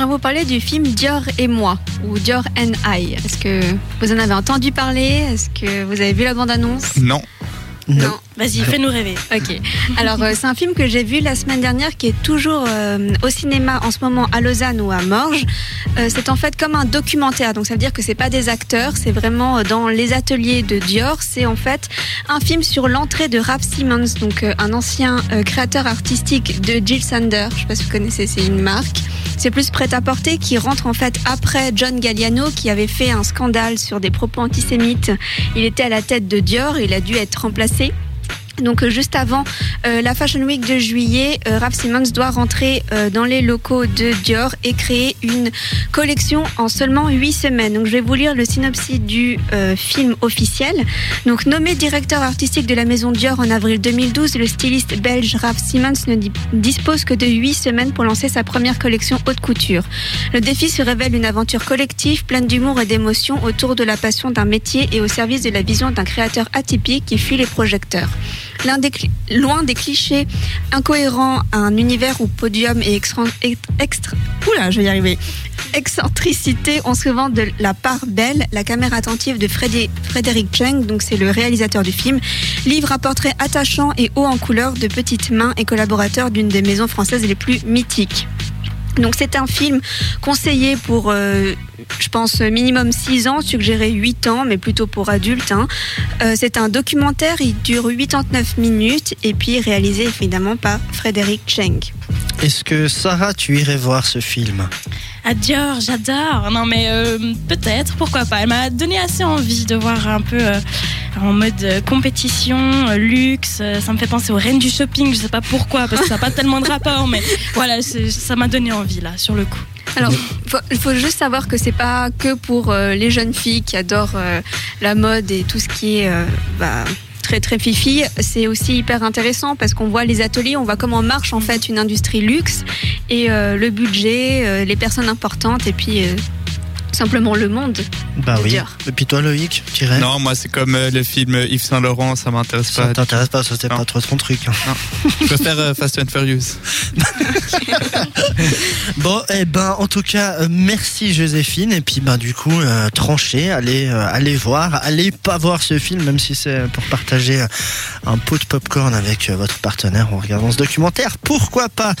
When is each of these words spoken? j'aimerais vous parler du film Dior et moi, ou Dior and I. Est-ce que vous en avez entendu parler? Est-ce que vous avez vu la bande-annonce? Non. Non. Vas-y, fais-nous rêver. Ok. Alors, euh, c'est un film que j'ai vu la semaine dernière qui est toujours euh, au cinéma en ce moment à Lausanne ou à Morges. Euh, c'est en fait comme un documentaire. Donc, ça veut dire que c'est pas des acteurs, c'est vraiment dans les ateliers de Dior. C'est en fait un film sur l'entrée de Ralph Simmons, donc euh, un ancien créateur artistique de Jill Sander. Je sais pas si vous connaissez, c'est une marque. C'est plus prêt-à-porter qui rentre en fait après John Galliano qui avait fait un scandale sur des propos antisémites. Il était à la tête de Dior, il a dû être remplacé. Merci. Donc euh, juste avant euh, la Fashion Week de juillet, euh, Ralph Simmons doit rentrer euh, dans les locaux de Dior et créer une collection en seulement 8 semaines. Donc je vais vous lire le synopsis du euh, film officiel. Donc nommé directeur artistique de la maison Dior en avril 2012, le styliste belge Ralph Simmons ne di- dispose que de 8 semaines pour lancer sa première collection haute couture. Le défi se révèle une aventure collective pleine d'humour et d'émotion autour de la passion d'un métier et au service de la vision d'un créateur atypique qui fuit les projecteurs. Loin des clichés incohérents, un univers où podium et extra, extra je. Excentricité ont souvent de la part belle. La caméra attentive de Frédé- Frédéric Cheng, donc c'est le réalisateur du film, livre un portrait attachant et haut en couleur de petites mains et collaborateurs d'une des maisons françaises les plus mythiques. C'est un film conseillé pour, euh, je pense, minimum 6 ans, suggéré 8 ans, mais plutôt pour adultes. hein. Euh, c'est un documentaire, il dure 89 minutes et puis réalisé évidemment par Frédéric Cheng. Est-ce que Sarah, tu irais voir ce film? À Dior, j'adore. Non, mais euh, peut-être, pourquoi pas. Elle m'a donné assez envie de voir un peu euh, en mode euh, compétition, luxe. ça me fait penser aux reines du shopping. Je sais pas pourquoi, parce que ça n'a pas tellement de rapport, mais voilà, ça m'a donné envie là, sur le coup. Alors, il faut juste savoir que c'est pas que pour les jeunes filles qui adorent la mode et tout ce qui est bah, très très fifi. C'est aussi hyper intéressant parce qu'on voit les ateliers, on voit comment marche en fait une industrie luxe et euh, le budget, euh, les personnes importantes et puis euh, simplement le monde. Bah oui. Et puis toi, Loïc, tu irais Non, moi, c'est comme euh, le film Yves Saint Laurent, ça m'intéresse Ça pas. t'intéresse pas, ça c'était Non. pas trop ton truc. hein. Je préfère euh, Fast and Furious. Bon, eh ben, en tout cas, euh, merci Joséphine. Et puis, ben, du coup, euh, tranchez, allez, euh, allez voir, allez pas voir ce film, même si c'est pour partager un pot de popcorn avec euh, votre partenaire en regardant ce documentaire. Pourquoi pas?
j'aimerais 0.00 0.14
vous 0.14 0.18
parler 0.18 0.44
du 0.46 0.60
film 0.62 0.84
Dior 0.84 1.20
et 1.36 1.46
moi, 1.46 1.78
ou 2.06 2.18
Dior 2.18 2.42
and 2.56 2.72
I. 2.86 3.16
Est-ce 3.22 3.36
que 3.36 3.60
vous 4.00 4.10
en 4.10 4.18
avez 4.18 4.32
entendu 4.32 4.72
parler? 4.72 5.26
Est-ce 5.30 5.50
que 5.50 5.84
vous 5.84 5.92
avez 5.92 6.14
vu 6.14 6.24
la 6.24 6.32
bande-annonce? 6.32 6.96
Non. 6.96 7.20
Non. 7.94 8.18
Vas-y, 8.36 8.60
fais-nous 8.60 8.88
rêver. 8.88 9.16
Ok. 9.34 9.60
Alors, 9.98 10.22
euh, 10.22 10.32
c'est 10.34 10.46
un 10.46 10.54
film 10.54 10.72
que 10.72 10.86
j'ai 10.86 11.04
vu 11.04 11.20
la 11.20 11.34
semaine 11.34 11.60
dernière 11.60 11.96
qui 11.96 12.06
est 12.06 12.22
toujours 12.22 12.64
euh, 12.66 13.12
au 13.22 13.28
cinéma 13.28 13.80
en 13.82 13.90
ce 13.90 13.98
moment 14.00 14.28
à 14.32 14.40
Lausanne 14.40 14.80
ou 14.80 14.90
à 14.90 15.02
Morges. 15.02 15.44
Euh, 15.98 16.08
c'est 16.08 16.28
en 16.30 16.36
fait 16.36 16.56
comme 16.56 16.74
un 16.74 16.84
documentaire. 16.84 17.52
Donc, 17.52 17.66
ça 17.66 17.74
veut 17.74 17.78
dire 17.78 17.92
que 17.92 18.02
c'est 18.02 18.14
pas 18.14 18.30
des 18.30 18.48
acteurs, 18.48 18.96
c'est 18.96 19.12
vraiment 19.12 19.62
dans 19.62 19.88
les 19.88 20.12
ateliers 20.12 20.62
de 20.62 20.78
Dior. 20.78 21.18
C'est 21.20 21.44
en 21.44 21.56
fait 21.56 21.88
un 22.28 22.40
film 22.40 22.62
sur 22.62 22.88
l'entrée 22.88 23.28
de 23.28 23.38
Ralph 23.38 23.62
Simmons, 23.62 24.14
donc 24.20 24.42
euh, 24.42 24.54
un 24.58 24.72
ancien 24.72 25.16
créateur 25.44 25.86
artistique 25.86 26.60
de 26.60 26.80
Jill 26.84 27.02
Sander. 27.02 27.48
Je 27.54 27.60
sais 27.60 27.66
pas 27.66 27.74
si 27.74 27.84
vous 27.84 27.90
connaissez, 27.90 28.26
c'est 28.26 28.46
une 28.46 28.60
marque. 28.60 29.00
C'est 29.40 29.50
plus 29.50 29.70
prêt-à-porter 29.70 30.36
qui 30.36 30.58
rentre 30.58 30.86
en 30.86 30.92
fait 30.92 31.18
après 31.24 31.72
John 31.74 31.98
Galliano 31.98 32.50
qui 32.54 32.68
avait 32.68 32.86
fait 32.86 33.10
un 33.10 33.22
scandale 33.22 33.78
sur 33.78 33.98
des 33.98 34.10
propos 34.10 34.42
antisémites. 34.42 35.12
Il 35.56 35.64
était 35.64 35.84
à 35.84 35.88
la 35.88 36.02
tête 36.02 36.28
de 36.28 36.40
Dior, 36.40 36.78
il 36.78 36.92
a 36.92 37.00
dû 37.00 37.16
être 37.16 37.36
remplacé. 37.36 37.79
Merci. 37.80 38.09
Donc 38.60 38.82
euh, 38.82 38.90
juste 38.90 39.16
avant 39.16 39.44
euh, 39.86 40.02
la 40.02 40.14
Fashion 40.14 40.40
Week 40.42 40.60
de 40.66 40.78
juillet, 40.78 41.38
euh, 41.48 41.58
Ralph 41.58 41.74
Simmons 41.74 42.02
doit 42.14 42.30
rentrer 42.30 42.82
euh, 42.92 43.10
dans 43.10 43.24
les 43.24 43.40
locaux 43.42 43.86
de 43.86 44.12
Dior 44.24 44.54
et 44.64 44.72
créer 44.74 45.16
une 45.22 45.50
collection 45.92 46.44
en 46.56 46.68
seulement 46.68 47.08
8 47.08 47.32
semaines. 47.32 47.74
Donc 47.74 47.86
je 47.86 47.92
vais 47.92 48.00
vous 48.00 48.14
lire 48.14 48.34
le 48.34 48.44
synopsis 48.44 49.00
du 49.00 49.38
euh, 49.52 49.76
film 49.76 50.14
officiel. 50.20 50.74
Donc 51.26 51.46
nommé 51.46 51.74
directeur 51.74 52.22
artistique 52.22 52.66
de 52.66 52.74
la 52.74 52.84
maison 52.84 53.12
Dior 53.12 53.40
en 53.40 53.50
avril 53.50 53.80
2012, 53.80 54.36
le 54.36 54.46
styliste 54.46 54.98
belge 55.00 55.36
Ralph 55.36 55.58
Simmons 55.58 55.92
ne 56.06 56.14
di- 56.16 56.32
dispose 56.52 57.04
que 57.04 57.14
de 57.14 57.26
8 57.26 57.54
semaines 57.54 57.92
pour 57.92 58.04
lancer 58.04 58.28
sa 58.28 58.44
première 58.44 58.78
collection 58.78 59.18
haute 59.26 59.40
couture. 59.40 59.82
Le 60.32 60.40
défi 60.40 60.68
se 60.70 60.82
révèle 60.82 61.14
une 61.14 61.24
aventure 61.24 61.64
collective 61.64 62.24
pleine 62.24 62.46
d'humour 62.46 62.80
et 62.80 62.86
d'émotion 62.86 63.42
autour 63.44 63.76
de 63.76 63.84
la 63.84 63.96
passion 63.96 64.30
d'un 64.30 64.44
métier 64.44 64.88
et 64.92 65.00
au 65.00 65.08
service 65.08 65.42
de 65.42 65.50
la 65.50 65.62
vision 65.62 65.90
d'un 65.90 66.04
créateur 66.04 66.48
atypique 66.52 67.04
qui 67.06 67.18
fuit 67.18 67.36
les 67.36 67.46
projecteurs. 67.46 68.08
Loin 68.64 69.62
des 69.62 69.74
clichés 69.74 70.26
incohérents, 70.72 71.40
un 71.52 71.76
univers 71.76 72.20
où 72.20 72.26
podium 72.26 72.82
et 72.82 72.94
extra, 72.94 73.24
extra 73.78 74.16
je. 74.70 75.16
Excentricité 75.72 76.80
ont 76.84 76.94
souvent 76.94 77.28
de 77.28 77.46
la 77.60 77.74
part 77.74 78.04
belle. 78.06 78.44
La 78.52 78.64
caméra 78.64 78.96
attentive 78.96 79.38
de 79.38 79.46
Frédé- 79.46 79.88
Frédéric 80.02 80.48
Cheng, 80.54 80.84
donc 80.84 81.00
c'est 81.02 81.16
le 81.16 81.30
réalisateur 81.30 81.82
du 81.82 81.92
film, 81.92 82.18
livre 82.66 82.90
un 82.92 82.98
portrait 82.98 83.34
attachant 83.38 83.92
et 83.96 84.10
haut 84.16 84.24
en 84.24 84.36
couleur 84.36 84.72
de 84.72 84.88
petites 84.88 85.30
mains 85.30 85.54
et 85.56 85.64
collaborateurs 85.64 86.30
d'une 86.30 86.48
des 86.48 86.62
maisons 86.62 86.88
françaises 86.88 87.22
les 87.24 87.36
plus 87.36 87.62
mythiques. 87.64 88.26
C'est 89.16 89.36
un 89.36 89.46
film 89.46 89.80
conseillé 90.20 90.76
pour, 90.76 91.10
euh, 91.10 91.54
je 91.98 92.08
pense, 92.08 92.40
minimum 92.40 92.92
6 92.92 93.28
ans, 93.28 93.40
suggéré 93.40 93.90
8 93.90 94.26
ans, 94.26 94.44
mais 94.46 94.58
plutôt 94.58 94.86
pour 94.86 95.08
adultes. 95.08 95.52
hein. 95.52 95.68
Euh, 96.22 96.34
c'est 96.36 96.56
un 96.56 96.68
documentaire, 96.68 97.36
il 97.40 97.54
dure 97.62 97.88
89 97.88 98.58
minutes 98.58 99.14
et 99.22 99.34
puis 99.34 99.60
réalisé 99.60 100.04
évidemment 100.04 100.56
par 100.56 100.78
Frédéric 100.92 101.42
Cheng. 101.46 101.80
Est-ce 102.42 102.64
que 102.64 102.88
Sarah, 102.88 103.34
tu 103.34 103.58
irais 103.58 103.76
voir 103.76 104.06
ce 104.06 104.20
film? 104.20 104.68
À 105.24 105.34
Dior, 105.34 105.80
j'adore. 105.80 106.50
Non, 106.50 106.64
mais 106.64 106.86
euh, 106.88 107.18
peut-être, 107.46 107.94
pourquoi 107.96 108.24
pas. 108.24 108.40
Elle 108.40 108.48
m'a 108.48 108.70
donné 108.70 108.98
assez 108.98 109.22
envie 109.22 109.66
de 109.66 109.76
voir 109.76 110.08
un 110.08 110.22
peu 110.22 110.38
euh, 110.40 110.58
en 111.20 111.32
mode 111.32 111.62
euh, 111.62 111.80
compétition, 111.82 112.58
luxe. 112.96 113.62
ça 113.80 113.92
me 113.92 113.98
fait 113.98 114.06
penser 114.06 114.32
aux 114.32 114.36
reines 114.36 114.58
du 114.58 114.70
shopping. 114.70 115.12
Je 115.12 115.18
sais 115.18 115.28
pas 115.28 115.42
pourquoi, 115.42 115.88
parce 115.88 116.02
que 116.02 116.08
ça 116.08 116.14
n'a 116.14 116.20
pas 116.20 116.30
tellement 116.30 116.60
de 116.60 116.68
rapport, 116.68 117.06
mais 117.06 117.22
voilà, 117.54 117.82
ça 117.82 118.34
m'a 118.34 118.48
donné 118.48 118.72
envie 118.72 119.00
là, 119.00 119.12
sur 119.16 119.34
le 119.34 119.44
coup. 119.44 119.60
Alors, 119.96 120.12
il 120.70 120.78
faut 120.78 120.94
juste 120.94 121.18
savoir 121.18 121.48
que 121.48 121.56
c'est 121.56 121.72
pas 121.72 122.10
que 122.16 122.34
pour 122.34 122.72
les 122.72 123.10
jeunes 123.10 123.34
filles 123.34 123.62
qui 123.62 123.76
adorent 123.76 124.16
la 124.80 124.94
mode 124.94 125.30
et 125.32 125.42
tout 125.42 125.58
ce 125.58 125.68
qui 125.68 125.98
est 125.98 126.10
bah, 126.60 126.84
très 127.30 127.40
très 127.40 127.58
fifi. 127.58 128.02
C'est 128.20 128.46
aussi 128.46 128.78
hyper 128.78 129.02
intéressant 129.02 129.54
parce 129.56 129.74
qu'on 129.74 129.88
voit 129.88 130.04
les 130.04 130.20
ateliers, 130.20 130.56
on 130.56 130.64
voit 130.64 130.76
comment 130.76 131.02
marche 131.02 131.32
en 131.32 131.40
fait 131.40 131.68
une 131.68 131.78
industrie 131.78 132.20
luxe 132.20 132.64
et 133.10 133.30
euh, 133.30 133.56
le 133.56 133.70
budget, 133.70 134.42
euh, 134.46 134.64
les 134.64 134.76
personnes 134.76 135.08
importantes 135.08 135.66
et 135.66 135.72
puis 135.72 136.04
euh, 136.04 136.14
simplement 136.92 137.34
le 137.34 137.48
monde. 137.48 137.78
Bah 138.18 138.36
oui. 138.42 138.56
Et 138.86 138.92
puis 138.92 139.06
toi, 139.06 139.22
Loïc, 139.22 139.62
tu 139.72 139.84
irais 139.84 140.00
Non, 140.00 140.18
moi, 140.18 140.34
c'est 140.34 140.48
comme 140.50 140.74
euh, 140.74 140.90
le 140.90 141.02
film 141.02 141.34
Yves 141.48 141.62
Saint 141.62 141.80
Laurent, 141.80 142.16
ça 142.16 142.30
m'intéresse 142.30 142.70
Ça 142.70 142.86
pas. 142.88 142.92
t'intéresse 142.92 143.28
pas, 143.28 143.42
ça 143.42 143.50
c'était 143.54 143.68
Non. 143.68 143.78
pas 143.78 143.84
trop 143.84 144.00
ton 144.00 144.16
truc. 144.16 144.40
hein. 144.48 144.52
Je 145.20 145.26
préfère 145.26 145.58
euh, 145.58 145.72
Fast 145.74 145.98
and 145.98 146.10
Furious. 146.10 146.56
Bon, 148.98 149.20
eh 149.32 149.44
ben, 149.44 149.76
en 149.78 149.86
tout 149.86 150.02
cas, 150.02 150.40
euh, 150.40 150.48
merci 150.50 151.14
Joséphine. 151.14 151.72
Et 151.72 151.80
puis, 151.80 152.00
ben, 152.00 152.16
du 152.18 152.34
coup, 152.34 152.50
euh, 152.60 152.88
tranchez, 152.90 153.50
allez, 153.50 153.86
euh, 153.86 154.06
allez 154.12 154.36
voir, 154.36 154.80
allez 154.82 155.10
pas 155.10 155.38
voir 155.38 155.62
ce 155.62 155.78
film, 155.78 156.02
même 156.02 156.18
si 156.18 156.34
c'est 156.34 156.64
pour 156.72 156.82
partager 156.84 157.44
un 158.06 158.18
pot 158.18 158.38
de 158.38 158.44
popcorn 158.44 158.92
avec 158.94 159.30
euh, 159.30 159.36
votre 159.36 159.58
partenaire 159.58 160.12
en 160.12 160.18
regardant 160.18 160.50
ce 160.50 160.56
documentaire. 160.56 161.16
Pourquoi 161.18 161.68
pas? 161.68 161.94